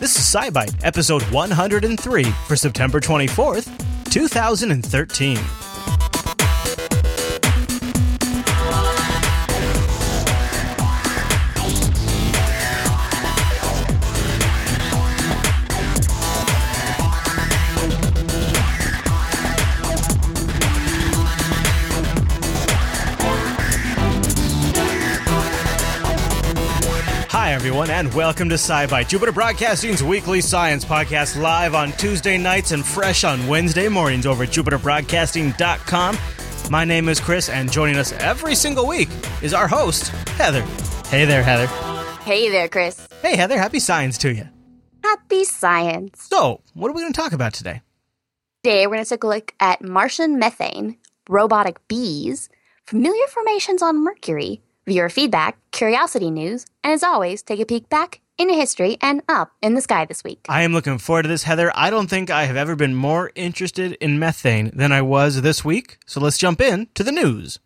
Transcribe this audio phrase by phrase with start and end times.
[0.00, 3.68] This is SciByte, episode 103 for September 24th,
[4.12, 5.36] 2013.
[27.78, 32.84] Everyone, and welcome to SciByte, Jupiter Broadcasting's weekly science podcast, live on Tuesday nights and
[32.84, 36.18] fresh on Wednesday mornings over at jupiterbroadcasting.com.
[36.72, 39.08] My name is Chris, and joining us every single week
[39.42, 40.62] is our host, Heather.
[41.06, 41.68] Hey there, Heather.
[42.24, 43.06] Hey there, Chris.
[43.22, 44.48] Hey, Heather, happy science to you.
[45.04, 46.24] Happy science.
[46.24, 47.82] So, what are we going to talk about today?
[48.64, 50.96] Today, we're going to take a look at Martian methane,
[51.28, 52.48] robotic bees,
[52.86, 58.20] familiar formations on Mercury, viewer feedback, curiosity news, and as always, take a peek back
[58.38, 60.46] into history and up in the sky this week.
[60.48, 61.70] I am looking forward to this, Heather.
[61.74, 65.64] I don't think I have ever been more interested in methane than I was this
[65.64, 65.98] week.
[66.06, 67.60] So let's jump in to the news.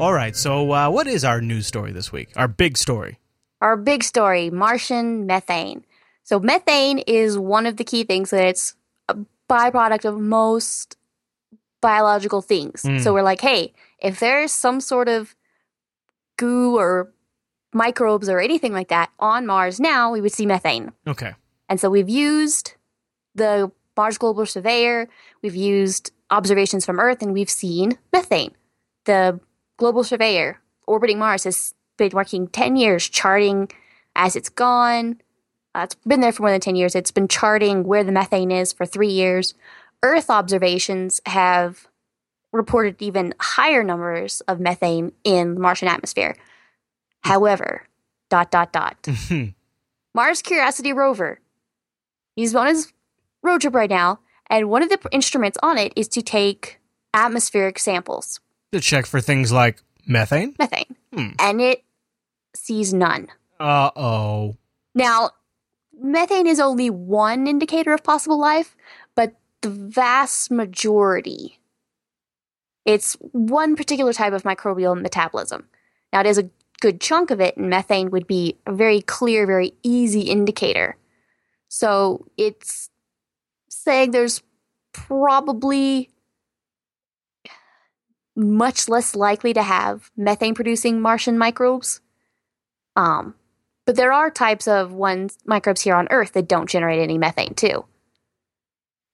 [0.00, 2.28] All right, so uh, what is our news story this week?
[2.36, 3.18] Our big story.
[3.60, 5.84] Our big story Martian methane.
[6.22, 8.74] So, methane is one of the key things that it's
[9.48, 10.96] byproduct of most
[11.80, 12.82] biological things.
[12.82, 13.00] Mm.
[13.00, 15.34] So, we're like, hey, if there's some sort of
[16.36, 17.12] goo or
[17.72, 20.92] microbes or anything like that on Mars now, we would see methane.
[21.06, 21.34] Okay.
[21.68, 22.74] And so we've used
[23.34, 25.08] the Mars Global Surveyor,
[25.42, 28.52] we've used observations from Earth, and we've seen methane.
[29.04, 29.40] The
[29.76, 33.68] Global Surveyor orbiting Mars has been working 10 years charting
[34.14, 35.20] as it's gone.
[35.74, 36.94] Uh, it's been there for more than 10 years.
[36.94, 39.54] It's been charting where the methane is for three years.
[40.02, 41.88] Earth observations have
[42.52, 46.36] reported even higher numbers of methane in the Martian atmosphere.
[47.22, 47.86] However,
[48.30, 49.06] dot, dot, dot.
[50.14, 51.40] Mars Curiosity rover.
[52.36, 52.92] He's on his
[53.42, 56.80] road trip right now, and one of the instruments on it is to take
[57.12, 58.40] atmospheric samples,
[58.72, 60.54] to check for things like methane.
[60.58, 61.30] methane, Hmm.
[61.38, 61.84] and it
[62.54, 63.28] sees none.
[63.60, 64.56] Uh oh.
[64.94, 65.30] Now,
[66.00, 68.76] methane is only one indicator of possible life,
[69.14, 71.58] but the vast majority,
[72.84, 75.68] it's one particular type of microbial metabolism.
[76.12, 76.50] Now, it is a
[76.80, 80.96] good chunk of it, and methane would be a very clear, very easy indicator.
[81.68, 82.90] So it's
[83.68, 84.42] saying there's
[84.92, 86.10] probably
[88.34, 92.00] much less likely to have methane producing Martian microbes.
[92.94, 93.34] Um,
[93.88, 97.54] but there are types of ones microbes here on Earth that don't generate any methane
[97.54, 97.86] too.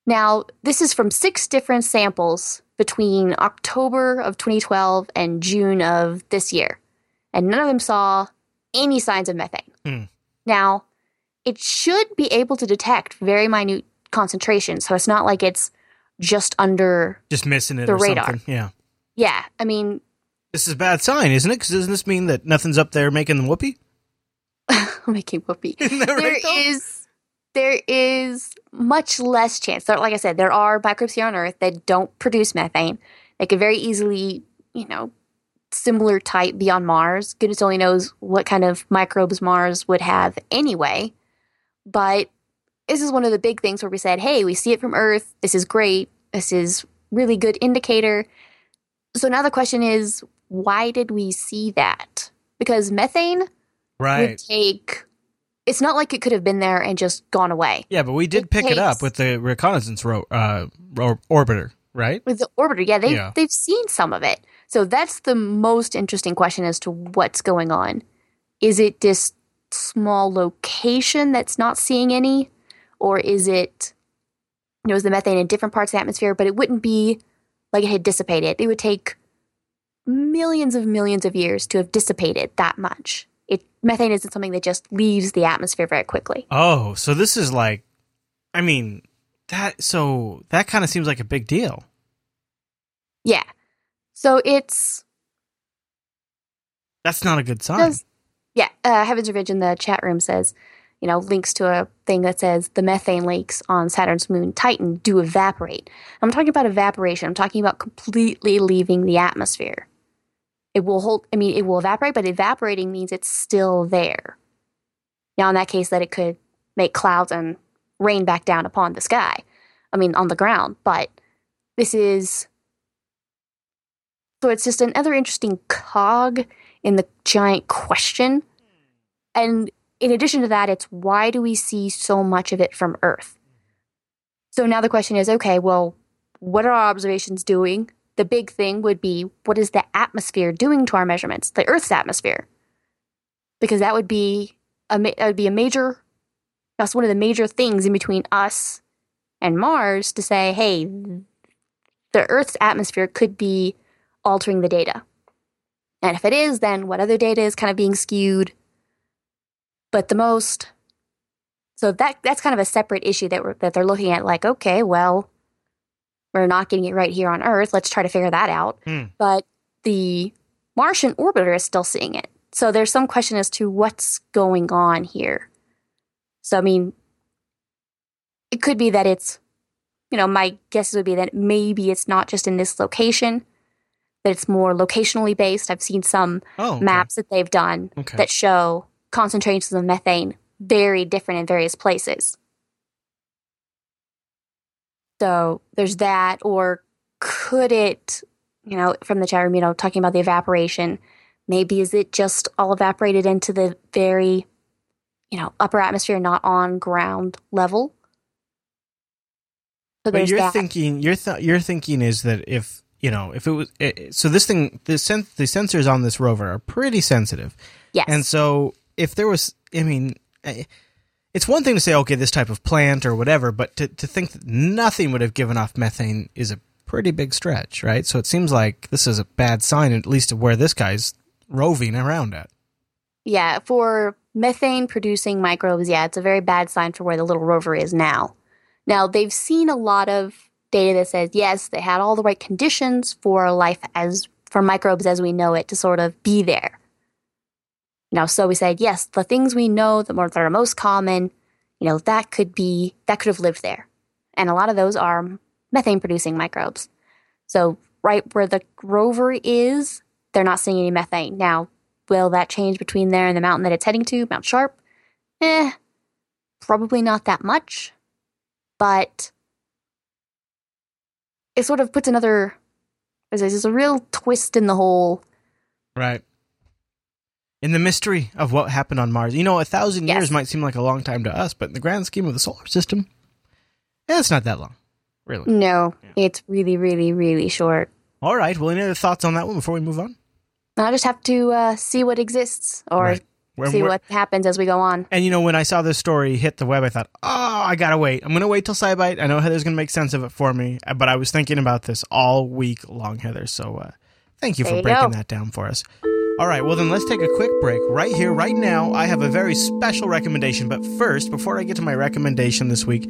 [0.04, 6.52] Now, this is from six different samples between October of 2012 and June of this
[6.52, 6.80] year,
[7.32, 8.26] and none of them saw
[8.74, 9.70] any signs of methane.
[9.86, 10.02] Hmm.
[10.44, 10.82] Now,
[11.44, 15.70] it should be able to detect very minute concentrations, so it's not like it's
[16.18, 17.20] just under.
[17.30, 18.26] Just missing it The or radar.
[18.26, 18.52] something.
[18.52, 18.70] Yeah.
[19.14, 20.00] Yeah, I mean,
[20.52, 21.54] This is a bad sign, isn't it?
[21.54, 23.76] Because doesn't this mean that nothing's up there making them whoopee?
[25.06, 25.76] making whoopee.
[25.78, 26.58] That There right, though?
[26.58, 27.06] is
[27.54, 29.84] there is much less chance.
[29.84, 32.98] There, like I said, there are microbes here on Earth that don't produce methane.
[33.38, 34.42] They could very easily,
[34.74, 35.12] you know,
[35.70, 37.34] similar type be on Mars.
[37.34, 41.12] Goodness only knows what kind of microbes Mars would have anyway.
[41.86, 42.28] But
[42.88, 44.94] this is one of the big things where we said, hey, we see it from
[44.94, 45.34] Earth.
[45.40, 46.08] This is great.
[46.32, 48.26] This is really good indicator.
[49.16, 52.30] So now the question is, why did we see that?
[52.58, 53.44] Because methane
[53.98, 54.38] would Right.
[54.38, 55.04] take
[55.66, 58.26] it's not like it could have been there and just gone away Yeah, but we
[58.26, 60.66] did It pick it up with the reconnaissance ro- uh,
[60.98, 62.20] or- orbiter, right?
[62.26, 63.32] with the orbiter yeah they Yeah.
[63.34, 67.70] they've seen some of it so that's the most interesting question as to what's going
[67.72, 68.02] on
[68.60, 69.32] is it this
[69.70, 72.50] small location that's not seeing any
[73.00, 73.92] or is it
[74.84, 77.18] you know is the methane in different parts of the atmosphere but it wouldn't be
[77.72, 79.16] like it had dissipated it would take
[80.06, 84.62] millions of millions of years to have dissipated that much it methane isn't something that
[84.62, 87.84] just leaves the atmosphere very quickly Oh, so this is like,
[88.52, 89.02] I mean,
[89.48, 91.84] that, so that kind of seems like a big deal.
[93.24, 93.42] Yeah.
[94.12, 95.04] So it's
[97.04, 97.92] That's not a good sign.
[98.54, 100.54] yeah, uh, Heavens Ridge in the chat room says,
[101.00, 104.96] you know, links to a thing that says the methane lakes on Saturn's moon Titan
[104.96, 105.90] do evaporate.
[106.22, 107.26] I'm talking about evaporation.
[107.26, 109.86] I'm talking about completely leaving the atmosphere.
[110.74, 114.36] It will hold I mean it will evaporate, but evaporating means it's still there.
[115.38, 116.36] Now in that case that it could
[116.76, 117.56] make clouds and
[117.98, 119.36] rain back down upon the sky.
[119.92, 121.10] I mean on the ground, but
[121.76, 122.48] this is
[124.42, 126.44] So it's just another interesting cog
[126.82, 128.42] in the giant question.
[129.34, 132.96] And in addition to that, it's why do we see so much of it from
[133.02, 133.38] Earth?
[134.50, 135.96] So now the question is okay, well,
[136.40, 137.90] what are our observations doing?
[138.16, 141.90] The big thing would be what is the atmosphere doing to our measurements, the Earth's
[141.90, 142.46] atmosphere?
[143.60, 144.56] Because that would be
[144.90, 145.98] a, that would be a major,
[146.78, 148.82] that's one of the major things in between us
[149.40, 150.84] and Mars to say, hey,
[152.12, 153.74] the Earth's atmosphere could be
[154.24, 155.02] altering the data.
[156.02, 158.52] And if it is, then what other data is kind of being skewed?
[159.90, 160.70] But the most
[161.76, 164.24] so that that's kind of a separate issue that we're, that they're looking at.
[164.24, 165.28] Like, okay, well,
[166.34, 167.72] we're not getting it right here on Earth.
[167.72, 168.78] Let's try to figure that out.
[168.84, 169.04] Hmm.
[169.18, 169.46] But
[169.84, 170.32] the
[170.76, 172.28] Martian orbiter is still seeing it.
[172.52, 175.48] So there's some question as to what's going on here.
[176.42, 176.92] So I mean,
[178.50, 179.38] it could be that it's,
[180.10, 183.44] you know, my guess would be that maybe it's not just in this location,
[184.22, 185.70] that it's more locationally based.
[185.70, 186.84] I've seen some Oh, okay.
[186.84, 188.16] maps that they've done Okay.
[188.16, 192.36] that show concentrations of methane very different in various places.
[195.24, 196.82] So there's that, or
[197.18, 198.22] could it,
[198.62, 200.98] you know, from the chat room, you know, talking about the evaporation,
[201.48, 204.44] maybe is it just all evaporated into the very,
[205.30, 207.94] you know, upper atmosphere, not on ground level?
[210.04, 210.52] So But you're that.
[210.52, 214.28] thinking your th- your thinking is that if you know if it was it, so
[214.28, 217.56] this thing the sen- the sensors on this rover are pretty sensitive,
[217.94, 218.04] yes.
[218.08, 220.64] and so if there was, I mean, eh,
[221.34, 224.06] it's one thing to say okay this type of plant or whatever, but to to
[224.06, 228.06] think that nothing would have given off methane is a pretty big stretch, right?
[228.06, 231.14] So it seems like this is a bad sign, at least of where this guy's
[231.48, 232.50] roving around at.
[233.24, 237.42] Yeah, for methane producing microbes, yeah, it's a very bad sign for where the little
[237.42, 238.34] rover is now.
[238.86, 240.34] Now, they've seen a lot of
[240.70, 245.06] data that says, yes, they had all the right conditions for life as for microbes
[245.06, 246.78] as we know it to sort of be there.
[248.14, 251.32] Now, so we said, yes, the things we know that are, most common,
[251.80, 253.88] you know, that could be, that could have lived there.
[254.34, 255.36] And a lot of those are
[255.72, 256.88] methane producing microbes.
[257.48, 261.36] So, right where the rover is, they're not seeing any methane.
[261.36, 261.68] Now,
[262.08, 264.78] will that change between there and the mountain that it's heading to, Mount Sharp?
[265.40, 265.72] Eh,
[266.60, 267.92] probably not that much.
[268.78, 269.32] But
[271.56, 272.54] it sort of puts another,
[273.32, 275.24] there's a real twist in the whole.
[275.96, 276.22] Right.
[277.64, 279.34] In the mystery of what happened on Mars.
[279.34, 280.16] You know, a thousand Yes.
[280.16, 282.34] years might seem like a long time to us, but in the grand scheme of
[282.34, 283.06] the solar system,
[284.06, 284.74] yeah, it's not that long.
[285.24, 285.50] Really.
[285.50, 287.88] No, it's really, really, really short.
[288.20, 288.58] All right.
[288.58, 290.14] Well, any other thoughts on that one before we move on?
[290.76, 293.22] I'll just have to uh, see what exists or Right.
[293.70, 295.06] See what happens as we go on.
[295.12, 297.76] And you know, when I saw this story hit the web, I thought, oh, I
[297.76, 298.24] gotta wait.
[298.26, 299.22] I'm gonna wait till SciByte.
[299.22, 301.58] I know Heather's gonna make sense of it for me, uh, but I was thinking
[301.58, 303.46] about this all week long, Heather.
[303.46, 303.90] So uh,
[304.40, 305.16] thank you There for you breaking go.
[305.16, 305.84] that down for us.
[306.36, 308.92] All right, well then let's take a quick break right here, right now.
[308.92, 312.84] I have a very special recommendation, but first, before I get to my recommendation this
[312.84, 313.08] week,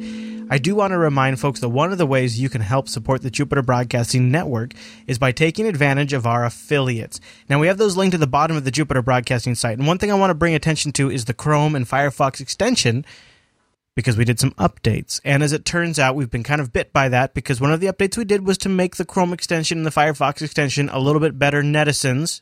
[0.51, 3.23] I do want to remind folks that one of the ways you can help support
[3.23, 4.75] the Jupiter Broadcasting Network
[5.07, 7.19] is by taking advantage of our affiliates.
[7.49, 9.97] Now, we have those linked at the bottom of the Jupiter Broadcasting site, and one
[9.97, 13.07] thing I want to bring attention to is the Chrome and Firefox extension
[13.95, 15.19] because we did some updates.
[15.25, 17.79] And as it turns out, we've been kind of bit by that because one of
[17.79, 20.99] the updates we did was to make the Chrome extension and the Firefox extension a
[20.99, 22.41] little bit better netizens.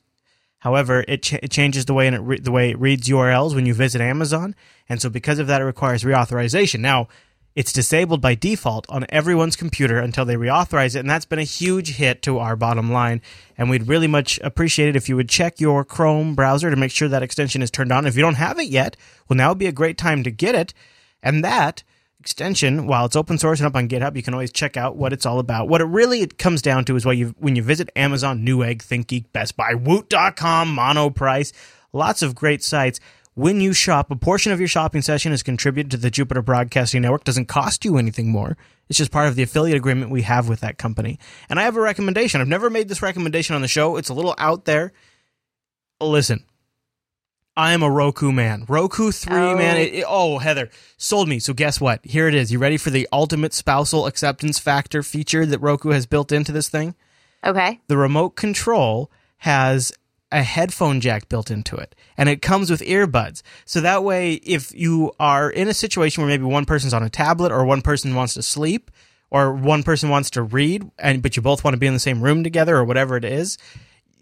[0.63, 3.53] However, it, ch- it changes the way and it re- the way it reads URLs
[3.53, 4.55] when you visit Amazon,
[4.87, 6.79] and so because of that, it requires reauthorization.
[6.79, 7.09] Now,
[7.53, 11.43] it's disabled by default on everyone's computer until they reauthorize it, and that's been a
[11.43, 13.21] huge hit to our bottom line.
[13.57, 16.91] And we'd really much appreciate it if you would check your Chrome browser to make
[16.91, 18.07] sure that extension is turned on.
[18.07, 18.95] If you don't have it yet,
[19.27, 20.73] well, now would be a great time to get it.
[21.21, 21.83] And that
[22.23, 25.11] extension, while it's open source and up on GitHub, you can always check out what
[25.11, 25.67] it's all about.
[25.67, 29.33] What it really comes down to is what you when you visit Amazon, Newegg, ThinkGeek,
[29.33, 31.51] Best Buy, Woot.com, Monoprice,
[31.91, 33.01] lots of great sites.
[33.33, 37.01] When you shop, a portion of your shopping session is contributed to the Jupiter Broadcasting
[37.01, 37.25] Network.
[37.25, 38.55] Doesn't cost you anything more.
[38.87, 41.19] It's just part of the affiliate agreement we have with that company.
[41.49, 42.39] And I have a recommendation.
[42.39, 43.97] I've never made this recommendation on the show.
[43.97, 44.93] It's a little out there.
[45.99, 46.45] Listen,
[47.55, 48.65] I am a Roku man.
[48.67, 49.57] Roku 3, Oh.
[49.57, 49.77] man.
[49.77, 51.39] It, it- oh, Heather, sold me.
[51.39, 52.03] So guess what?
[52.03, 52.51] Here it is.
[52.51, 56.67] You ready for the ultimate spousal acceptance factor feature that Roku has built into this
[56.69, 56.95] thing?
[57.45, 57.79] Okay.
[57.87, 59.91] The remote control has
[60.31, 63.43] a headphone jack built into it and it comes with earbuds.
[63.65, 67.09] So that way, if you are in a situation where maybe one person's on a
[67.09, 68.89] tablet or one person wants to sleep
[69.29, 71.99] or one person wants to read and but you both want to be in the
[71.99, 73.59] same room together or whatever it is,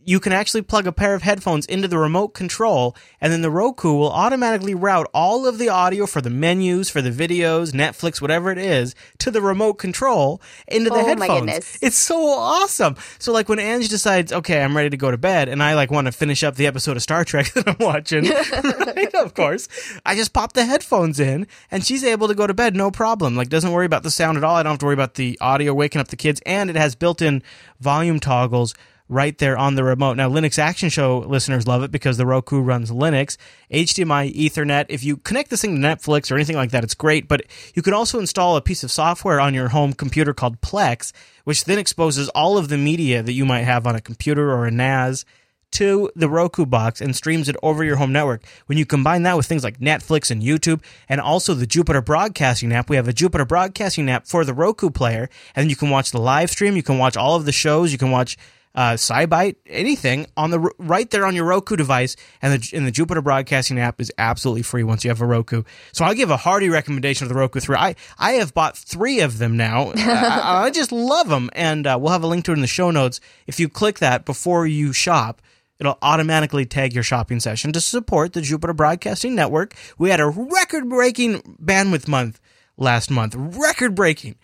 [0.03, 3.51] you can actually plug a pair of headphones into the remote control, and then the
[3.51, 8.19] Roku will automatically route all of the audio for the menus, for the videos, Netflix,
[8.21, 11.39] whatever it is, to the remote control into the Oh, my headphones.
[11.41, 11.77] goodness.
[11.81, 12.95] It's so awesome.
[13.19, 15.91] So like when Ange decides, okay, I'm ready to go to bed, and I like
[15.91, 18.25] want to finish up the episode of Star Trek that I'm watching,
[18.95, 19.13] right?
[19.15, 19.67] Of course,
[20.05, 23.35] I just pop the headphones in, and she's able to go to bed no problem.
[23.35, 24.55] Like doesn't worry about the sound at all.
[24.55, 26.95] I don't have to worry about the audio waking up the kids, and it has
[26.95, 27.43] built-in
[27.79, 28.73] volume toggles
[29.11, 30.15] right there on the remote.
[30.15, 33.35] Now, Linux Action Show listeners love it because the Roku runs Linux,
[33.71, 34.85] HDMI, Ethernet.
[34.87, 37.27] If you connect this thing to Netflix or anything like that, it's great.
[37.27, 37.43] But
[37.75, 41.11] you can also install a piece of software on your home computer called Plex,
[41.43, 44.65] which then exposes all of the media that you might have on a computer or
[44.65, 45.25] a NAS
[45.71, 48.43] to the Roku box and streams it over your home network.
[48.65, 52.73] When you combine that with things like Netflix and YouTube and also the Jupiter Broadcasting
[52.73, 56.11] app, we have a Jupiter Broadcasting app for the Roku player, and you can watch
[56.11, 58.37] the live stream, you can watch all of the shows, you can watch
[58.73, 62.91] uh, SciByte, anything on the right there on your Roku device, and the and the
[62.91, 65.63] Jupiter Broadcasting app is absolutely free once you have a Roku.
[65.91, 67.75] So I'll give a hearty recommendation of the Roku three.
[67.75, 69.91] I I have bought three of them now.
[69.95, 72.67] I, I just love them, and uh, we'll have a link to it in the
[72.67, 73.19] show notes.
[73.47, 75.41] If you click that before you shop,
[75.79, 79.75] it'll automatically tag your shopping session to support the Jupiter Broadcasting Network.
[79.97, 82.39] We had a record breaking bandwidth month
[82.77, 84.35] last month, record breaking.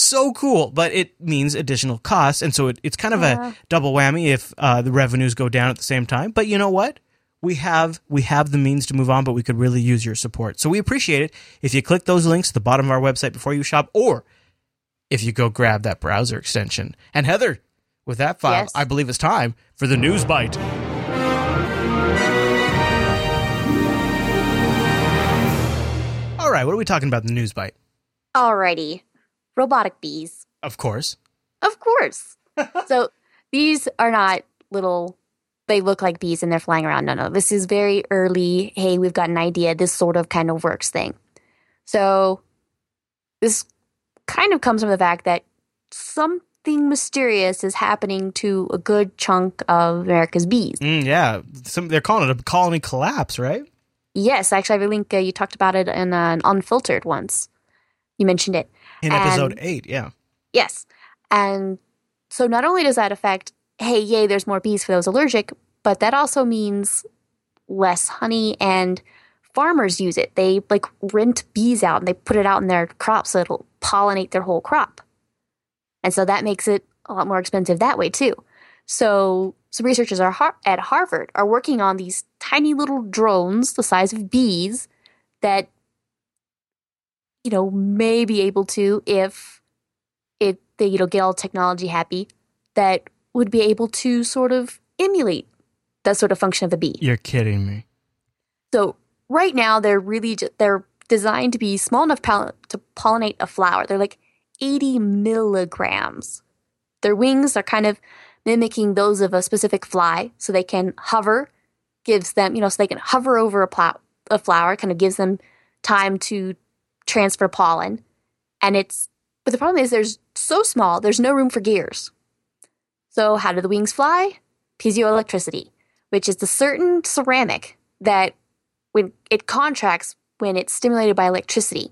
[0.00, 3.92] So cool, but it means additional costs, and so it, it's kind of a double
[3.92, 6.30] whammy if uh, the revenues go down at the same time.
[6.30, 7.00] But you know what?
[7.42, 10.14] We have we have the means to move on, but we could really use your
[10.14, 10.58] support.
[10.58, 13.34] So we appreciate it if you click those links at the bottom of our website
[13.34, 14.24] before you shop, or
[15.10, 16.96] if you go grab that browser extension.
[17.12, 17.60] And Heather,
[18.06, 18.72] with that file, Yes.
[18.74, 20.56] I believe it's time for the news bite.
[26.38, 27.74] All right, what are we talking about in the news bite?
[28.34, 29.02] Alrighty.
[29.60, 30.46] Robotic bees.
[30.62, 31.18] Of course.
[31.60, 32.38] Of course.
[32.86, 33.10] so
[33.52, 34.40] these are not
[34.70, 35.18] little,
[35.68, 37.04] they look like bees and they're flying around.
[37.04, 37.28] No, no.
[37.28, 38.72] This is very early.
[38.74, 39.74] Hey, we've got an idea.
[39.74, 41.12] This sort of kind of works thing.
[41.84, 42.40] So
[43.42, 43.66] this
[44.26, 45.44] kind of comes from the fact that
[45.90, 50.78] something mysterious is happening to a good chunk of America's bees.
[50.80, 53.64] Mm, yeah, some they're calling it a colony collapse, right?
[54.14, 55.12] Yes, actually, I have a link.
[55.12, 57.50] Uh, you talked about it in an unfiltered once.
[58.16, 58.70] You mentioned it.
[59.02, 60.10] In And- episode eight, yeah.
[60.52, 60.86] Yes.
[61.30, 61.78] And
[62.28, 65.52] so not only does that affect, hey, yay, there's more bees for those allergic,
[65.82, 67.06] but that also means
[67.68, 69.00] less honey and
[69.54, 70.34] farmers use it.
[70.34, 73.66] They like rent bees out and they put it out in their crops so it'll
[73.80, 75.00] pollinate their whole crop.
[76.02, 78.34] And so that makes it a lot more expensive that way too.
[78.86, 83.82] So some researchers are har- at Harvard are working on these tiny little drones the
[83.82, 84.88] size of bees
[85.42, 85.68] that
[87.44, 89.60] you know may be able to if
[90.38, 92.28] it they you know get all technology happy
[92.74, 95.48] that would be able to sort of emulate
[96.04, 96.96] that sort of function of a bee.
[97.00, 97.86] You're kidding me.
[98.72, 98.96] So
[99.28, 103.86] right now they're really ju- they're designed to be small enough to pollinate a flower.
[103.86, 104.18] They're like
[104.60, 106.42] 80 milligrams.
[107.02, 108.00] Their wings are kind of
[108.46, 111.50] mimicking those of a specific fly, so they can hover.
[112.04, 114.98] Gives them you know so they can hover over a, plow- a flower, kind of
[114.98, 115.38] gives them
[115.82, 116.54] time to
[117.10, 118.02] transfer pollen.
[118.62, 119.08] And it's
[119.44, 122.10] but the problem is there's so small, there's no room for gears.
[123.08, 124.38] So how do the wings fly?
[124.78, 125.70] Piezoelectricity,
[126.10, 128.34] which is the certain ceramic that
[128.92, 131.90] when it contracts when it's stimulated by electricity.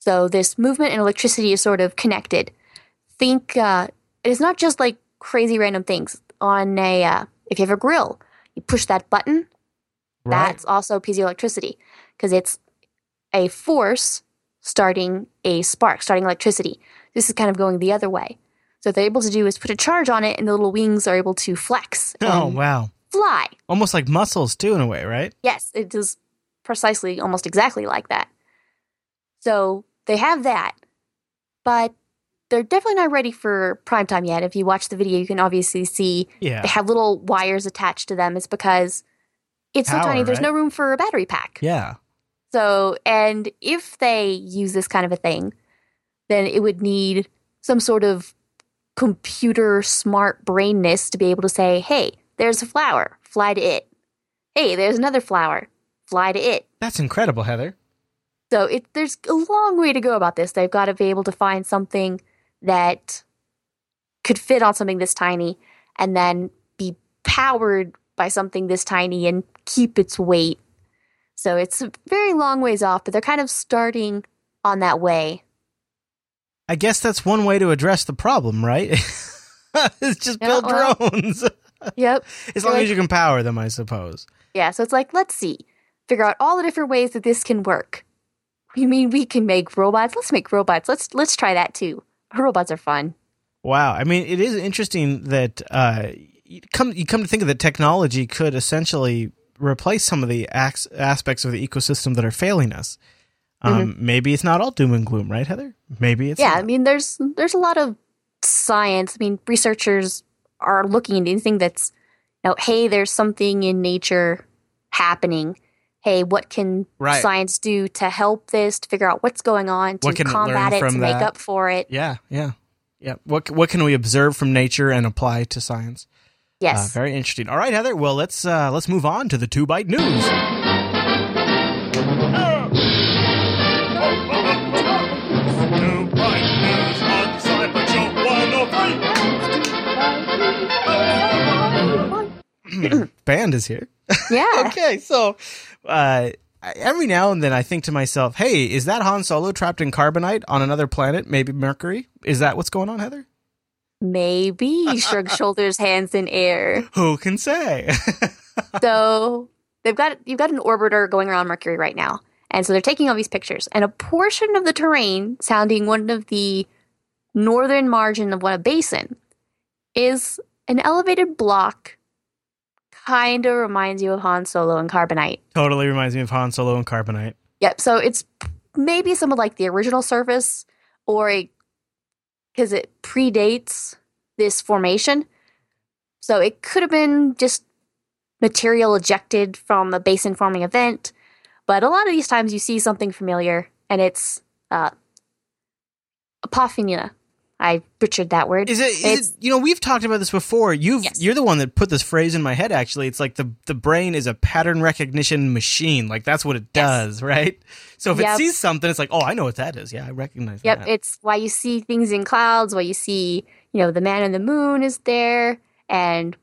[0.00, 2.50] So this movement and electricity is sort of connected.
[3.18, 3.88] Think uh,
[4.24, 7.80] it is not just like crazy random things on a uh, if you have a
[7.80, 8.20] grill,
[8.54, 9.46] you push that button.
[10.24, 10.46] Right.
[10.46, 11.76] That's also piezoelectricity
[12.16, 12.58] because it's
[13.32, 14.22] a force
[14.60, 16.80] starting a spark, starting electricity.
[17.14, 18.38] This is kind of going the other way.
[18.80, 20.72] So what they're able to do is put a charge on it, and the little
[20.72, 22.90] wings are able to flex oh, and oh wow.
[23.10, 23.46] fly.
[23.68, 25.34] Almost like muscles too, in a way, right?
[25.42, 26.16] Yes, it is
[26.64, 28.28] precisely, almost exactly like that.
[29.40, 30.74] So they have that,
[31.64, 31.94] but
[32.50, 34.42] they're definitely not ready for prime time yet.
[34.42, 36.62] If you watch the video, you can obviously see Yeah.
[36.62, 38.36] they have little wires attached to them.
[38.36, 39.04] It's because
[39.74, 40.48] it's so tiny, there's right?
[40.48, 41.58] no room for a battery pack.
[41.62, 41.94] Yeah.
[42.52, 45.54] So, and if they use this kind of a thing,
[46.28, 47.28] then it would need
[47.62, 48.34] some sort of
[48.94, 53.88] computer smart brainness to be able to say, hey, there's a flower, fly to it.
[54.54, 55.68] Hey, there's another flower,
[56.06, 56.68] fly to it.
[56.80, 57.76] That's incredible, Heather.
[58.52, 60.52] So it there's a long way to go about this.
[60.52, 62.20] They've got to be able to find something
[62.60, 63.22] that
[64.24, 65.58] could fit on something this tiny
[65.98, 70.60] and then be powered by something this tiny and keep its weight.
[71.42, 74.22] So it's a very long ways off, but they're kind of starting
[74.64, 75.42] on that way.
[76.68, 78.90] I guess that's one way to address the problem, right?
[80.00, 81.42] it's just Yeah, build well- drones.
[81.96, 82.24] Yep.
[82.54, 84.24] as They're long like- as you can power them, I suppose.
[84.54, 85.58] Yeah, so it's like, let's see,
[86.08, 88.04] figure out all the different ways that this can work.
[88.76, 90.14] You mean we can make robots?
[90.14, 90.88] Let's make robots.
[90.88, 92.04] Let's let's try that too.
[92.38, 93.16] Robots are fun.
[93.64, 93.94] Wow.
[93.94, 96.10] I mean, it is interesting that uh,
[96.44, 99.32] you come you come to think of that technology could essentially
[99.62, 102.98] replace some of the aspects of the ecosystem that are failing us.
[103.62, 105.76] Um, Maybe it's not all doom and gloom, right, Heather?
[106.00, 107.96] Maybe it's yeah, I mean, there's there's a lot of
[108.42, 109.16] science.
[109.18, 110.24] I mean, researchers
[110.60, 111.92] are looking at anything that's,
[112.42, 114.44] you know, hey, there's something in nature
[114.90, 115.58] happening.
[116.00, 117.22] Hey, what can Right.
[117.22, 118.80] science do to help this?
[118.80, 121.70] To figure out what's going on, to it combat it, from to make up for
[121.70, 121.86] it.
[121.88, 122.52] Yeah, yeah,
[122.98, 123.14] yeah.
[123.22, 126.08] What what can we observe from nature and apply to science?
[126.62, 126.92] Uh, Yes.
[126.92, 127.48] very interesting.
[127.48, 127.96] All right, Heather.
[127.96, 130.24] Well, let's uh, let's move on to the two bite news.
[134.72, 138.06] Two Bite News on SciByte Show
[142.72, 143.08] 103.
[143.24, 143.88] Band is here.
[144.30, 144.64] yeah.
[144.66, 145.36] okay, so
[145.84, 146.30] uh,
[146.62, 149.90] every now and then I think to myself, "Hey, is that Han Solo trapped in
[149.90, 152.08] carbonite on another planet, maybe Mercury?
[152.24, 153.26] Is that what's going on, Heather?
[154.02, 156.82] Maybe he shrugged shoulders, hands in air.
[156.94, 157.90] Who can say?"
[158.82, 159.48] So
[159.82, 163.08] they've got you've got an orbiter going around Mercury right now, and so they're taking
[163.08, 163.66] all these pictures.
[163.72, 166.66] And a portion of the terrain, sounding one of the
[167.34, 169.16] northern margin of one a basin,
[169.94, 171.96] is an elevated block.
[173.06, 175.40] Kind of reminds you of Han Solo and Carbonite.
[175.54, 177.34] totally reminds me of Han Solo and carbonite.
[177.60, 177.80] Yep.
[177.80, 178.24] So it's
[178.76, 180.66] maybe some of like the original surface,
[181.06, 181.50] or a
[182.52, 183.96] because it predates
[184.38, 185.26] this formation.
[186.20, 187.64] So it could have been just
[188.40, 191.12] material ejected from the basin forming event.
[191.66, 194.90] But a lot of these times you see something familiar, and it's uh,
[196.44, 197.12] apophenia.
[197.62, 198.68] I butchered that word.
[198.68, 198.88] Is it?
[199.04, 199.36] Is it?
[199.38, 200.74] You know, we've talked about this before.
[200.74, 201.22] You've Yes.
[201.22, 202.72] you're the one that put this phrase in my head.
[202.72, 206.08] Actually, it's like the the brain is a pattern recognition machine.
[206.08, 206.84] Like that's what it Yes.
[206.84, 207.56] does, right?
[207.98, 209.92] So if it sees something, it's like, oh, I know what that is.
[209.92, 210.66] Yeah, I recognize that.
[210.66, 210.88] Yep, that.
[210.88, 214.32] it's why you see things in clouds, why you see, you know, the man in
[214.32, 216.36] the moon is there, and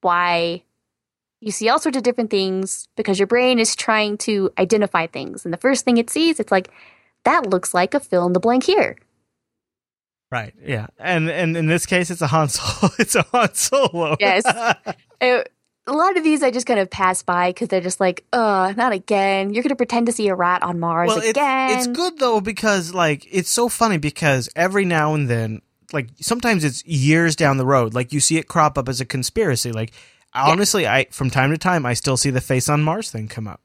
[0.00, 0.62] why
[1.42, 5.44] you see all sorts of different things because your brain is trying to identify things.
[5.44, 6.70] And the first thing it sees, it's like,
[7.24, 8.96] that looks like a fill in the blank here.
[10.30, 10.54] Right.
[10.64, 10.88] Yeah.
[10.98, 12.92] And and in this case, it's a Han Solo.
[12.98, 14.16] It's a Han Solo.
[14.20, 14.44] Yes.
[15.18, 15.42] Uh,
[15.86, 18.74] a lot of these I just kind of pass by because they're just like, uh,
[18.76, 19.54] not again.
[19.54, 21.70] You're going to pretend to see a rat on Mars well, again.
[21.70, 25.62] it's good though because like it's so funny because every now and then,
[25.92, 29.06] like sometimes it's years down the road, like you see it crop up as a
[29.06, 29.72] conspiracy.
[29.72, 29.92] Like
[30.34, 33.48] honestly, I from time to time I still see the face on Mars thing come
[33.48, 33.60] up.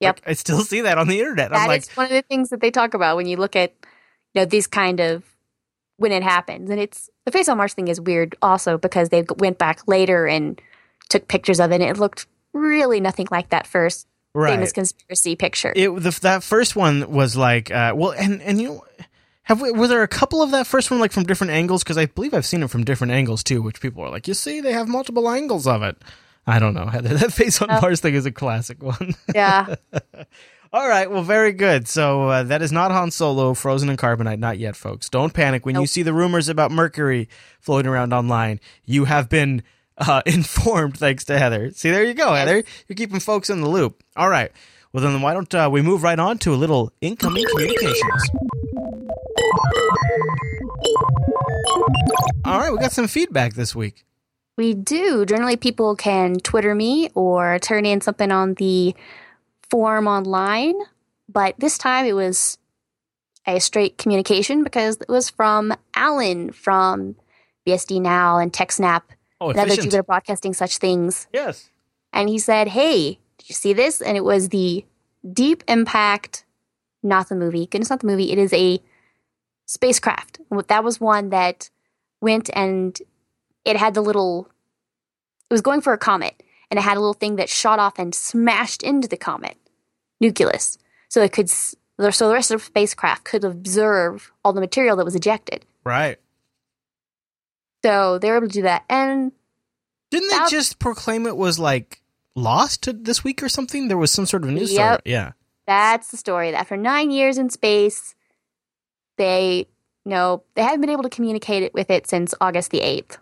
[0.00, 0.16] Yep.
[0.16, 1.52] Like, I still see that on the internet.
[1.52, 3.74] I'm That like, one of the things that they talk about when you look at
[4.34, 5.22] you know these kind of
[5.98, 9.24] when it happens and it's the face on mars thing is weird also because they
[9.38, 10.60] went back later and
[11.08, 14.52] took pictures of it and it looked really nothing like that first right.
[14.52, 18.68] famous conspiracy picture it the, that first one was like uh, well and and you
[18.68, 18.84] know
[19.42, 21.98] have we, were there a couple of that first one like from different angles because
[21.98, 24.60] i believe i've seen it from different angles too which people are like you see
[24.60, 25.96] they have multiple angles of it
[26.46, 27.14] i don't know Heather.
[27.18, 27.80] that face on Oh.
[27.80, 29.74] mars thing is a classic one yeah
[30.72, 31.88] all right well very good.
[31.88, 35.08] So uh, that is not han solo frozen in carbonite not yet folks.
[35.08, 35.64] Don't panic.
[35.66, 37.28] When you see the rumors about mercury
[37.60, 39.62] floating around online you have been
[39.96, 41.70] uh, informed thanks to heather.
[41.72, 42.38] See there you go Yes.
[42.48, 42.64] heather.
[42.88, 44.02] You're keeping folks in the loop.
[44.16, 44.52] All right.
[44.92, 48.30] Well, then why don't uh, we move right on to a little incoming communications?
[52.44, 54.04] All right, we got some feedback this week.
[54.56, 55.26] we do.
[55.26, 58.94] Generally people can twitter me or turn in something on the
[59.70, 60.74] form online
[61.28, 62.58] but this time it was
[63.46, 67.16] a straight communication because it was from alan from
[67.66, 69.02] bsd now and techsnap
[69.40, 69.84] Oh, and other efficient.
[69.84, 71.28] Jupiter Broadcasting such things.
[71.32, 71.70] Yes.
[72.12, 74.00] And he said, Hey, did you see this?
[74.00, 74.84] And it was the
[75.32, 76.44] Deep Impact,
[77.02, 77.66] not the movie.
[77.66, 78.32] Goodness, not the movie.
[78.32, 78.80] It is a
[79.66, 80.40] spacecraft.
[80.68, 81.70] That was one that
[82.20, 83.00] went and
[83.64, 84.48] it had the little,
[85.50, 86.42] it was going for a comet.
[86.70, 89.56] And it had a little thing that shot off and smashed into the comet
[90.20, 90.76] nucleus.
[91.08, 95.04] So it could, so the rest of the spacecraft could observe all the material that
[95.04, 95.64] was ejected.
[95.84, 96.18] Right.
[97.84, 98.84] So they were able to do that.
[98.88, 99.32] And
[100.10, 102.02] Didn't they just proclaim it was like
[102.34, 103.88] lost this week or something?
[103.88, 105.00] There was some sort of news Yep.
[105.00, 105.12] story.
[105.12, 105.32] Yeah.
[105.66, 106.50] That's the story.
[106.50, 108.14] That after nine years in space,
[109.16, 109.66] they
[110.04, 113.18] no, they haven't been able to communicate it with it since August the eighth.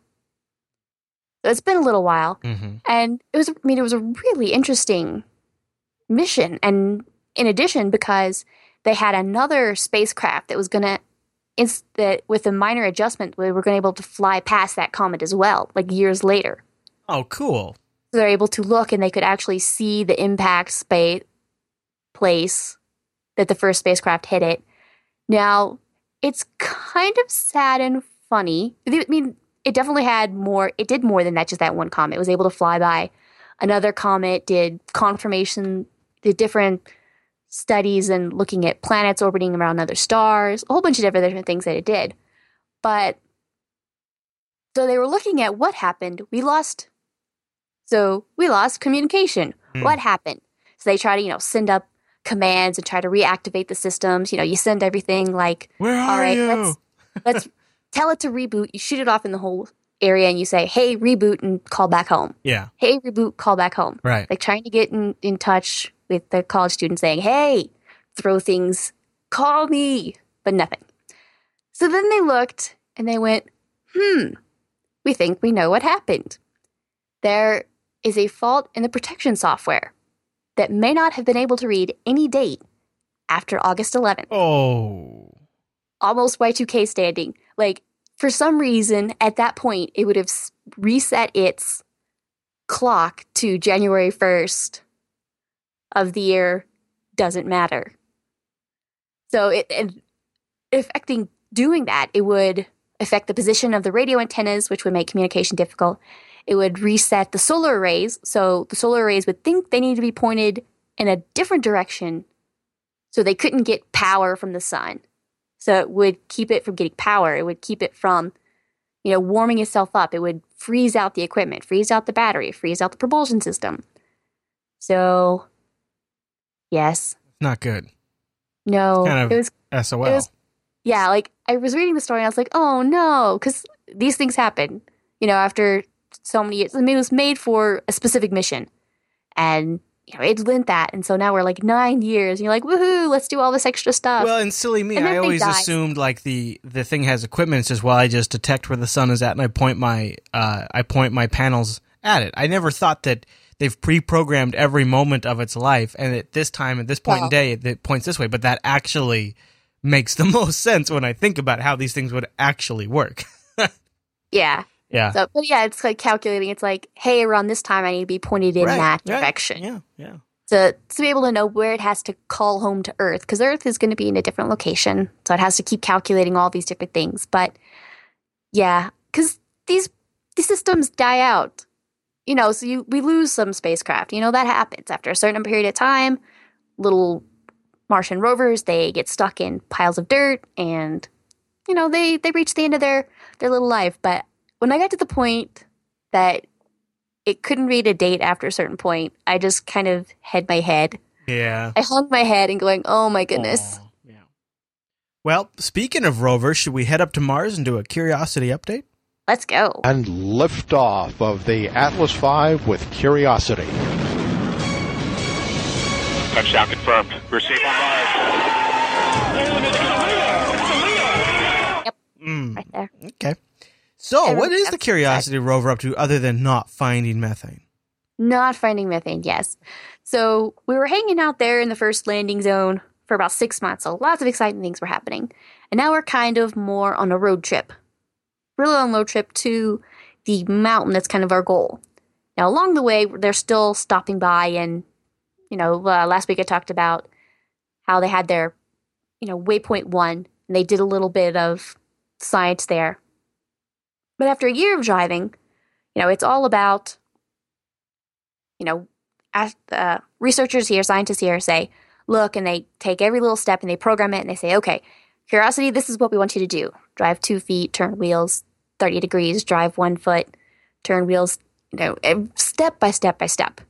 [1.51, 2.77] It's been a little while, Mm-hmm.
[2.87, 3.49] and it was.
[3.49, 5.25] I mean, it was a really interesting
[6.09, 7.05] mission, and
[7.35, 8.45] in addition, because
[8.85, 10.99] they had another spacecraft that was gonna.
[11.57, 14.77] Ins- that with a minor adjustment, we were going to be able to fly past
[14.77, 16.63] that comet as well, like years later.
[17.09, 17.77] Oh, cool.
[18.13, 21.23] So they're able to look and they could actually see the impact space
[22.13, 22.77] place
[23.37, 24.63] that the first spacecraft hit it.
[25.31, 25.79] Now,
[26.21, 28.75] it's kind of sad and funny.
[28.87, 32.14] I mean, it definitely had more, it did more than that, just that one comet.
[32.14, 33.11] It was able to fly by.
[33.61, 35.87] Another comet did confirmation,
[36.22, 36.88] the different
[37.48, 41.46] studies and looking at planets orbiting around other stars, a whole bunch of different, different
[41.46, 42.14] things that it did.
[42.81, 43.18] But
[44.76, 46.22] so they were looking at what happened.
[46.31, 46.88] We lost,
[47.87, 49.52] so we lost communication.
[49.74, 49.83] Hmm.
[49.83, 50.42] What happened?
[50.76, 51.88] So they try to, you know, send up
[52.24, 54.31] commands and try to reactivate the systems.
[54.31, 56.46] You know, you send everything like, where are right, you?
[56.46, 56.76] let's
[57.24, 57.48] let's
[57.92, 58.70] tell it to reboot.
[58.72, 59.68] You shoot it off in the whole
[60.01, 62.35] area and you say, hey, reboot and call back home.
[62.44, 64.29] yeah, Hey, reboot, call back home right.
[64.29, 67.70] like trying to get in, in touch with the college students saying, hey,
[68.16, 68.92] throw things,
[69.31, 70.81] call me, but nothing.
[71.72, 73.44] So then they looked and they went,
[73.94, 74.29] hmm,
[75.05, 76.38] we think we know what happened.
[77.22, 77.64] There
[78.03, 79.92] is a fault in the protection software
[80.57, 82.62] that may not have been able to read any date
[83.29, 84.27] after August 11th.
[84.31, 85.33] Oh,
[86.01, 87.35] Almost Y2K standing.
[87.57, 87.83] Like,
[88.16, 90.31] for some reason, at that point, it would have
[90.77, 91.83] reset its
[92.66, 94.81] clock to January 1st
[95.95, 96.66] of the year
[97.14, 97.92] doesn't matter.
[99.31, 99.92] So it, it
[100.73, 102.66] affecting doing that, it would
[103.01, 105.99] affect the position of the radio antennas, which would make communication difficult.
[106.47, 110.01] It would reset the solar arrays, so the solar arrays would think they need to
[110.01, 110.64] be pointed
[110.97, 112.25] in a different direction,
[113.11, 115.01] so they couldn't get power from the sun.
[115.59, 117.37] So it would keep it from getting power.
[117.37, 118.33] It would keep it from,
[119.05, 120.14] you know, warming itself up.
[120.14, 123.83] It would freeze out the equipment, freeze out the battery, freeze out the propulsion system.
[124.79, 125.47] So,
[126.71, 127.87] yes, not good.
[128.64, 129.51] no, Kind of it was
[129.87, 130.05] SOL.
[130.07, 130.31] It was-
[130.85, 134.16] yeah, like I was reading the story and I was like, oh no, because these
[134.16, 134.83] things happen,
[135.21, 135.83] you know, after
[136.23, 136.75] so many years.
[136.77, 138.69] I mean, it was made for a specific mission,
[139.37, 142.53] and you know, it lent that, and so now we're like nine years, and you're
[142.53, 144.25] like, woohoo, let's do all this extra stuff.
[144.25, 145.51] well, and silly me, And I always died.
[145.61, 147.61] assumed like the the thing has equipment.
[147.61, 150.14] It's just well, I just detect where the sun is at, and I point my
[150.33, 152.33] uh, I point my panels at it.
[152.37, 153.27] I never thought that
[153.59, 157.29] they've pre-programmed every moment of its life, and at this time, at this point in
[157.29, 158.29] day, it, it points this way.
[158.29, 159.35] But that actually
[159.83, 163.25] makes the most sense when I think about how these things would actually work.
[164.31, 164.64] yeah,
[164.97, 165.11] yeah.
[165.13, 166.49] so but yeah, it's like calculating.
[166.51, 169.21] It's like, hey, around this time, I need to be pointed in Right, that right.
[169.21, 169.63] direction.
[169.63, 170.17] Yeah, yeah.
[170.49, 173.41] to to be able to know where it has to call home to Earth because
[173.41, 176.37] Earth is going to be in a different location, so it has to keep calculating
[176.37, 177.27] all these different things.
[177.27, 177.57] But
[178.53, 179.89] yeah, because these
[180.37, 181.67] these systems die out,
[182.27, 182.53] you know.
[182.53, 184.13] So you we lose some spacecraft.
[184.13, 186.19] You know that happens after a certain period of time.
[186.79, 187.23] Little
[187.89, 191.09] Martian rovers they get stuck in piles of dirt, and
[191.69, 193.09] you know they they reach the end of their
[193.41, 193.99] their little life.
[194.03, 194.25] But
[194.59, 195.64] when I got to the point
[196.12, 196.47] that
[197.25, 199.12] it couldn't read a date after a certain point.
[199.27, 200.99] I just kind of had my head.
[201.27, 201.73] Yeah.
[201.75, 204.14] I hung my head and going, "Oh my goodness!" Aw, yeah.
[205.25, 208.85] Well, speaking of rovers, should we head up to Mars and do a curiosity update?
[209.29, 209.81] Let's go.
[209.83, 213.66] and liftoff of the Atlas V with Curiosity.
[216.33, 217.12] Touchdown confirmed.
[217.33, 218.07] We're safe on Mars.
[222.23, 222.90] Mm, Right there.
[223.05, 223.35] okay.
[224.07, 227.62] So, what Everyone the Curiosity rover up to other than not finding methane?
[228.16, 229.25] Not finding methane.
[229.25, 229.57] Yes.
[230.05, 233.83] So we were hanging out there in the first landing zone for about six months.
[233.83, 235.33] So lots of exciting things were happening,
[235.73, 237.73] and now we're kind of more on a road trip,
[238.57, 239.83] really on a road trip to
[240.25, 240.92] the mountain.
[240.92, 241.81] That's kind of our goal.
[242.37, 244.85] Now along the way, they're still stopping by, and
[245.51, 247.09] you know, uh, last week I talked about
[247.83, 248.55] how they had their,
[249.21, 251.75] you know, waypoint one, and they did a little bit of
[252.21, 253.01] science there.
[254.18, 255.35] But after a year of driving,
[255.94, 256.96] you know, it's all about,
[258.59, 258.88] you know,
[259.70, 261.70] uh, researchers here, scientists here say,
[262.07, 264.83] look, and they take every little step and they program it and they say, okay,
[265.29, 266.70] Curiosity, this is what we want you to do.
[266.94, 268.44] Drive two feet, turn wheels
[268.79, 270.37] 30 degrees, drive one foot,
[270.85, 271.38] turn wheels,
[271.72, 273.61] you know, step by step by step.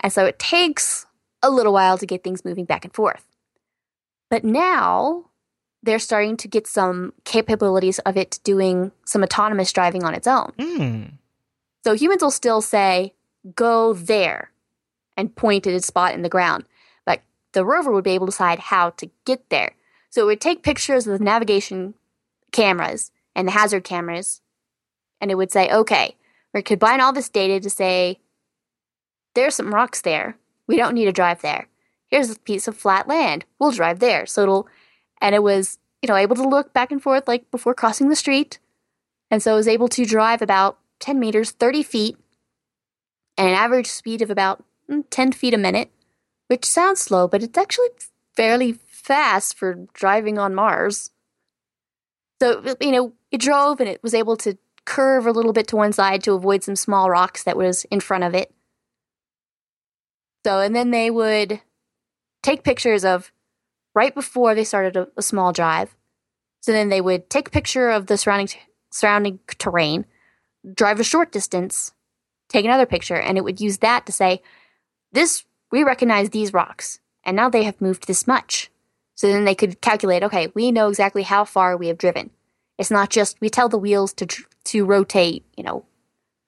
[0.00, 1.06] And so it takes
[1.42, 3.24] a little while to get things moving back and forth.
[4.30, 5.30] But now
[5.82, 10.52] they're starting to get some capabilities of it doing some autonomous driving on its own.
[10.58, 11.02] Hmm.
[11.84, 13.14] So humans will still say,
[13.56, 14.52] go there
[15.16, 16.64] and point at a spot in the ground.
[17.04, 19.74] But the rover would be able to decide how to get there.
[20.10, 21.94] So it would take pictures of the navigation
[22.52, 24.42] cameras and the hazard cameras,
[25.20, 26.16] and it would say, okay,
[26.52, 28.20] we combine all this data to say,
[29.34, 30.36] there's some rocks there.
[30.66, 31.68] We don't need to drive there.
[32.08, 33.46] Here's a piece of flat land.
[33.58, 34.26] We'll drive there.
[34.26, 34.68] So it'll,
[35.22, 38.16] and it was, you know, able to look back and forth like before crossing the
[38.16, 38.58] street.
[39.30, 42.16] And so it was able to drive about 10 meters, 30 feet,
[43.38, 45.90] and an average speed of about mm, 10 feet a minute,
[46.48, 47.88] which sounds slow, but it's actually
[48.34, 51.10] fairly fast for driving on Mars.
[52.42, 55.76] So, you know, it drove and it was able to curve a little bit to
[55.76, 58.52] one side to avoid some small rocks that was in front of it.
[60.44, 61.60] So, and then they would
[62.42, 63.30] take pictures of
[63.94, 65.94] right before they started a, a small drive.
[66.60, 68.48] So then they would take a picture of the surrounding
[68.90, 70.04] surrounding terrain,
[70.74, 71.92] drive a short distance,
[72.48, 74.42] take another picture, and it would use that to say,
[75.12, 78.70] "This we recognize these rocks, and now they have moved this much."
[79.14, 82.30] So then they could calculate, okay, we know exactly how far we have driven.
[82.78, 85.84] It's not just we tell the wheels to to rotate, you know,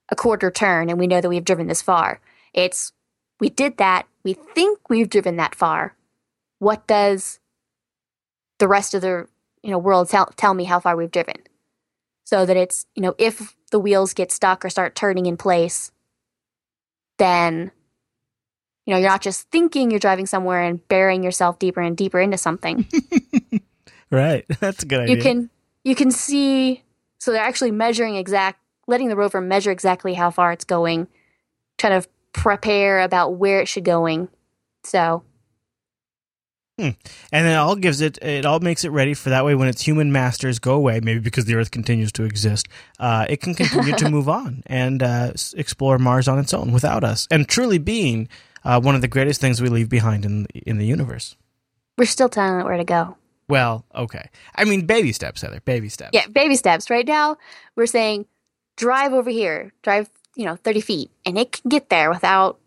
[0.08, 2.20] a quarter turn, and we know that we've driven this far.
[2.52, 2.92] It's
[3.40, 4.06] we did that.
[4.22, 5.96] We think we've driven that far.
[6.58, 7.40] What does
[8.58, 9.26] the rest of the
[9.62, 11.36] you know world tell, tell me how far we've driven?
[12.24, 15.92] So that it's you know if the wheels get stuck or start turning in place,
[17.18, 17.70] then
[18.86, 22.20] you know you're not just thinking you're driving somewhere and burying yourself deeper and deeper
[22.20, 22.86] into something.
[24.10, 25.16] right, that's a good idea.
[25.16, 25.50] You can
[25.84, 26.82] you can see
[27.18, 31.08] so they're actually measuring exact letting the rover measure exactly how far it's going,
[31.78, 34.28] kind of prepare about where it should going.
[34.82, 35.22] So
[36.78, 36.90] Hmm.
[37.30, 39.82] And it all gives it, it all makes it ready for that way when its
[39.82, 42.66] human masters go away, maybe because the Earth continues to exist,
[42.98, 47.04] uh, it can continue to move on and uh, explore Mars on its own without
[47.04, 48.28] us, and truly being
[48.64, 51.36] uh, one of the greatest things we leave behind in in the universe.
[51.96, 53.16] We're still telling it where to go.
[53.48, 54.30] Well, okay.
[54.54, 55.60] I mean, baby steps, Heather.
[55.60, 56.10] Baby steps.
[56.12, 56.90] Yeah, baby steps.
[56.90, 57.36] Right now,
[57.76, 58.26] we're saying
[58.76, 62.58] drive over here, drive, you know, 30 feet, and it can get there without,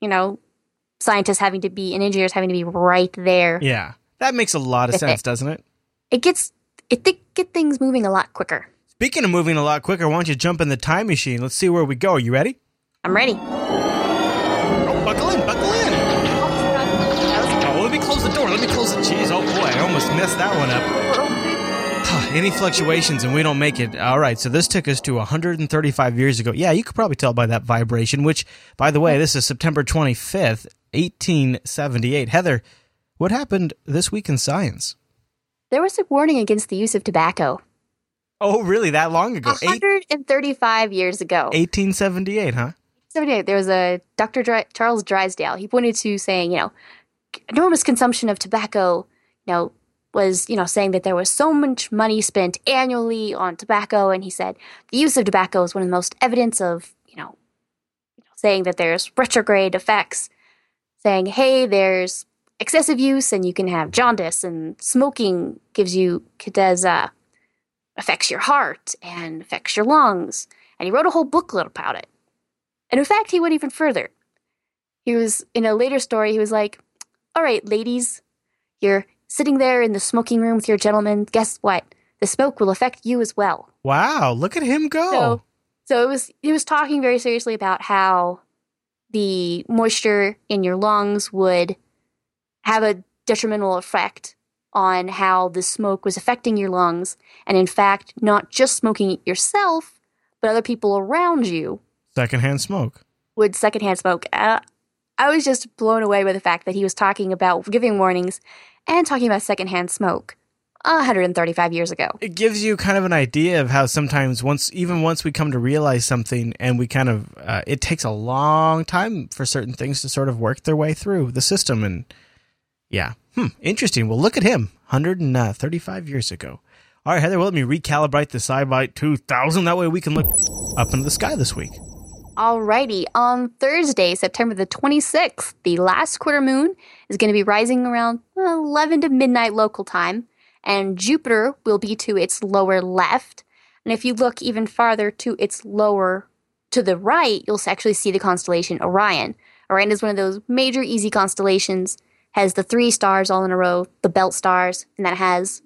[0.00, 0.38] you know,
[1.00, 3.58] scientists having to be and engineers having to be right there.
[3.62, 5.24] Yeah, that makes a lot of sense, it.
[5.24, 5.64] doesn't it?
[6.10, 6.52] It gets
[6.90, 8.68] it th- get things moving a lot quicker.
[8.88, 11.42] Speaking of moving a lot quicker, why don't you jump in the time machine?
[11.42, 12.12] Let's see where we go.
[12.12, 12.58] Are you ready?
[13.02, 13.32] I'm ready.
[13.34, 15.92] Oh, buckle in, buckle in.
[17.66, 18.48] Oh, let me close the door.
[18.48, 19.30] Let me close the cheese.
[19.30, 21.14] Oh boy, I almost messed that one up.
[22.32, 23.96] Any fluctuations and we don't make it.
[23.96, 26.52] All right, so this took us to 135 years ago.
[26.52, 28.44] Yeah, you could probably tell by that vibration, which,
[28.76, 32.28] by the way, this is September 25th, 1878.
[32.28, 32.62] Heather,
[33.16, 34.96] what happened this week in science?
[35.70, 37.60] There was a warning against the use of tobacco.
[38.40, 38.90] Oh, really?
[38.90, 39.50] That long ago?
[39.50, 41.44] 135 Eight, years ago.
[41.46, 42.72] 1878, huh?
[43.08, 43.46] 78.
[43.46, 44.42] There was a Dr.
[44.42, 45.56] Dry, Charles Drysdale.
[45.56, 46.72] He pointed to saying, you know,
[47.48, 49.06] enormous consumption of tobacco,
[49.46, 49.72] you know,
[50.12, 54.10] was, you know, saying that there was so much money spent annually on tobacco.
[54.10, 54.56] And he said
[54.90, 57.36] the use of tobacco is one of the most evidence of, you know,
[58.36, 60.28] saying that there's retrograde effects
[61.04, 62.26] saying, hey, there's
[62.58, 67.08] excessive use and you can have jaundice and smoking gives you does uh,
[67.96, 70.46] affects your heart and affects your lungs.
[70.78, 72.06] And he wrote a whole booklet about it.
[72.90, 74.10] And in fact, he went even further.
[75.04, 76.78] He was in a later story, he was like,
[77.34, 78.22] All right, ladies,
[78.80, 81.24] you're sitting there in the smoking room with your gentleman.
[81.24, 81.84] Guess what?
[82.20, 83.68] The smoke will affect you as well.
[83.82, 85.10] Wow, look at him go.
[85.10, 85.42] So,
[85.86, 88.40] so it was he was talking very seriously about how
[89.14, 91.76] the moisture in your lungs would
[92.62, 94.34] have a detrimental effect
[94.72, 97.16] on how the smoke was affecting your lungs.
[97.46, 100.00] And in fact, not just smoking it yourself,
[100.40, 101.78] but other people around you.
[102.14, 103.02] Secondhand smoke.
[103.36, 104.26] Would secondhand smoke.
[104.32, 104.58] Uh,
[105.16, 108.40] I was just blown away by the fact that he was talking about giving warnings
[108.88, 110.36] and talking about secondhand smoke.
[110.84, 112.08] 135 years ago.
[112.20, 115.50] It gives you kind of an idea of how sometimes once even once we come
[115.50, 119.72] to realize something and we kind of uh, it takes a long time for certain
[119.72, 122.04] things to sort of work their way through the system and
[122.90, 123.14] yeah.
[123.34, 124.08] Hmm, interesting.
[124.08, 124.70] Well, look at him.
[124.90, 126.60] 135 years ago.
[127.06, 129.64] All right, Heather, well, let me recalibrate the SciByte 2000.
[129.64, 130.26] That way we can look
[130.76, 131.72] up into the sky this week.
[132.36, 136.74] Alrighty, on Thursday, September the 26th, the last quarter moon
[137.08, 140.26] is going to be rising around 11 to midnight local time
[140.64, 143.44] and Jupiter will be to its lower left.
[143.84, 146.26] And if you look even farther to its lower
[146.70, 149.34] to the right, you'll actually see the constellation Orion.
[149.70, 151.96] Orion is one of those major easy constellations,
[152.32, 155.62] has the three stars all in a row, the belt stars, and that has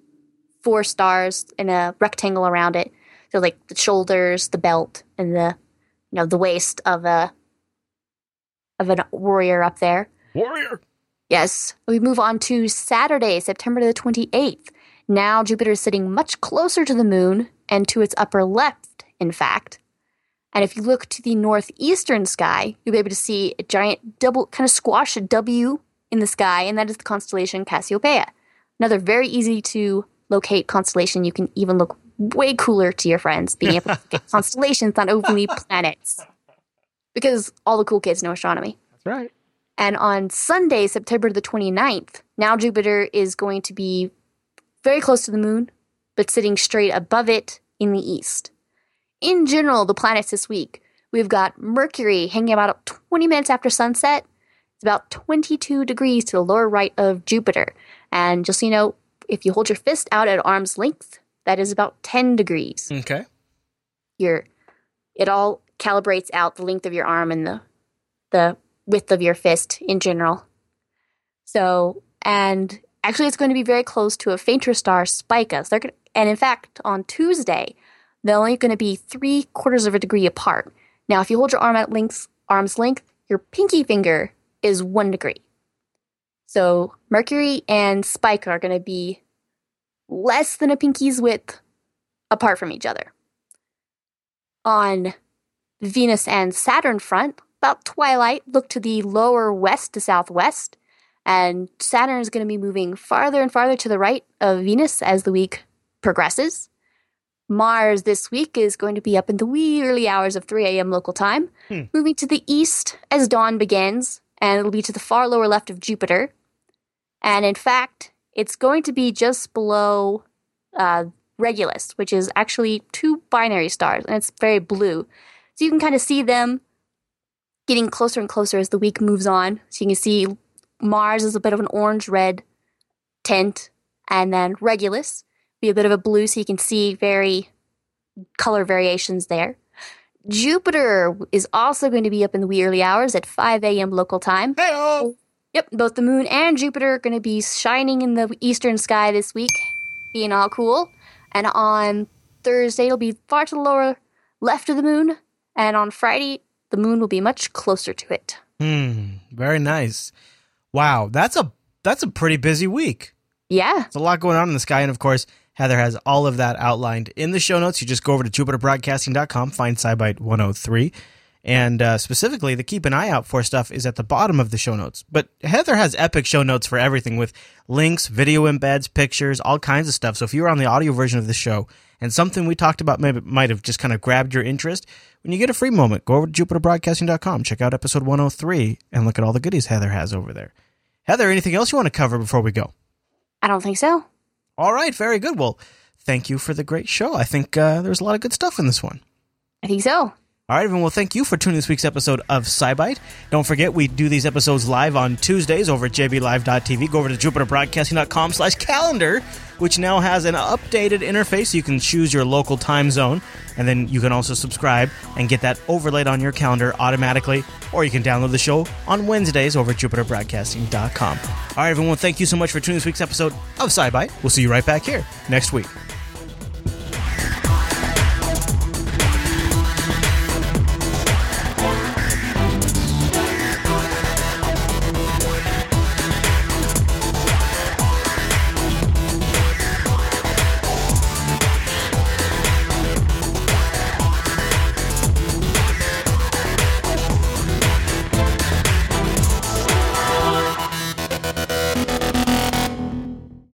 [0.60, 2.92] four stars in a rectangle around it.
[3.30, 5.56] So like the shoulders, the belt, and the
[6.10, 7.32] you know the waist of a
[8.78, 10.08] of a warrior up there.
[10.34, 10.80] Warrior.
[11.28, 11.74] Yes.
[11.86, 14.68] We move on to Saturday, September the 28th.
[15.08, 19.32] Now Jupiter is sitting much closer to the moon and to its upper left, in
[19.32, 19.78] fact.
[20.52, 24.18] And if you look to the northeastern sky, you'll be able to see a giant
[24.18, 28.26] double kind of squash a W in the sky, and that is the constellation Cassiopeia.
[28.78, 31.24] Another very easy to locate constellation.
[31.24, 35.08] You can even look way cooler to your friends, being able to get constellations, not
[35.08, 36.20] only planets.
[37.14, 38.78] because all the cool kids know astronomy.
[38.90, 39.32] That's right.
[39.76, 44.10] And on Sunday, September the 29th, now Jupiter is going to be
[44.84, 45.70] very close to the moon,
[46.16, 48.50] but sitting straight above it in the east.
[49.20, 54.24] In general, the planets this week, we've got Mercury hanging about 20 minutes after sunset.
[54.76, 57.74] It's about 22 degrees to the lower right of Jupiter.
[58.12, 58.94] And just so you know,
[59.28, 62.88] if you hold your fist out at arm's length, that is about 10 degrees.
[62.90, 63.24] Okay.
[64.18, 64.44] Your
[65.14, 67.60] it all calibrates out the length of your arm and the
[68.30, 70.44] the width of your fist in general.
[71.44, 75.64] So, and actually it's going to be very close to a fainter star, Spica.
[75.64, 77.74] So going and in fact, on Tuesday,
[78.22, 80.74] they're only going to be three quarters of a degree apart.
[81.08, 85.10] Now, if you hold your arm at length, arm's length, your pinky finger is one
[85.10, 85.42] degree.
[86.46, 89.22] So Mercury and Spica are going to be
[90.08, 91.60] less than a pinky's width
[92.30, 93.12] apart from each other.
[94.64, 95.14] On
[95.80, 100.76] Venus and Saturn front, about twilight, look to the lower west to southwest,
[101.28, 105.02] and Saturn is going to be moving farther and farther to the right of Venus
[105.02, 105.64] as the week
[106.00, 106.70] progresses.
[107.50, 110.64] Mars this week is going to be up in the wee early hours of 3
[110.64, 110.90] a.m.
[110.90, 111.82] local time, Hmm.
[111.92, 115.68] moving to the east as dawn begins, and it'll be to the far lower left
[115.68, 116.32] of Jupiter.
[117.20, 120.24] And in fact, it's going to be just below
[120.76, 121.04] uh,
[121.38, 125.06] Regulus, which is actually two binary stars, and it's very blue.
[125.56, 126.62] So you can kind of see them
[127.66, 129.60] getting closer and closer as the week moves on.
[129.68, 130.26] So you can see
[130.80, 132.42] Mars is a bit of an orange red
[133.24, 133.70] tint,
[134.08, 135.24] and then Regulus
[135.60, 137.50] be a bit of a blue, so you can see very
[138.36, 139.56] color variations there.
[140.28, 143.90] Jupiter is also going to be up in the wee early hours at 5 a.m.
[143.90, 144.54] local time.
[144.56, 145.14] Hey,
[145.54, 149.10] Yep, both the moon and Jupiter are going to be shining in the eastern sky
[149.10, 149.50] this week,
[150.12, 150.90] being all cool.
[151.32, 152.06] And on
[152.42, 153.96] Thursday, it'll be far to the lower
[154.40, 155.16] left of the moon.
[155.56, 158.38] And on Friday, the moon will be much closer to it.
[158.60, 159.16] Hmm.
[159.32, 160.12] Very nice.
[160.72, 161.52] Wow, that's a
[161.82, 163.14] that's a pretty busy week.
[163.48, 166.26] Yeah, There's a lot going on in the sky, and of course, Heather has all
[166.26, 167.80] of that outlined in the show notes.
[167.80, 170.92] You just go over to jupiterbroadcasting.com, find SciByte 103,
[171.48, 174.50] and uh, specifically, the keep an eye out for stuff is at the bottom of
[174.50, 175.02] the show notes.
[175.10, 177.32] But Heather has epic show notes for everything with
[177.68, 180.18] links, video embeds, pictures, all kinds of stuff.
[180.18, 181.66] So if you were on the audio version of the show
[182.02, 184.84] and something we talked about maybe might have just kind of grabbed your interest,
[185.22, 189.06] when you get a free moment, go over to jupiterbroadcasting.com, check out episode 103, and
[189.06, 190.52] look at all the goodies Heather has over there.
[191.04, 192.74] Heather, anything else you want to cover before we go?
[193.40, 194.04] I don't think so.
[194.58, 195.38] All right, very good.
[195.38, 195.58] Well,
[195.98, 197.14] thank you for the great show.
[197.14, 199.00] I think uh, there's a lot of good stuff in this one.
[199.62, 200.12] I think so.
[200.50, 200.80] All right, everyone.
[200.80, 202.98] Well, thank you for tuning this week's episode of SciByte.
[203.28, 206.90] Don't forget, we do these episodes live on Tuesdays over at jblive.tv.
[206.90, 209.20] Go over to jupiterbroadcasting.com slash calendar,
[209.58, 211.52] which now has an updated interface.
[211.52, 213.20] You can choose your local time zone,
[213.58, 217.84] and then you can also subscribe and get that overlaid on your calendar automatically, or
[217.84, 221.18] you can download the show on Wednesdays over at jupiterbroadcasting.com.
[221.18, 221.98] All right, everyone.
[221.98, 224.22] Thank you so much for tuning this week's episode of SciByte.
[224.22, 225.66] We'll see you right back here next week.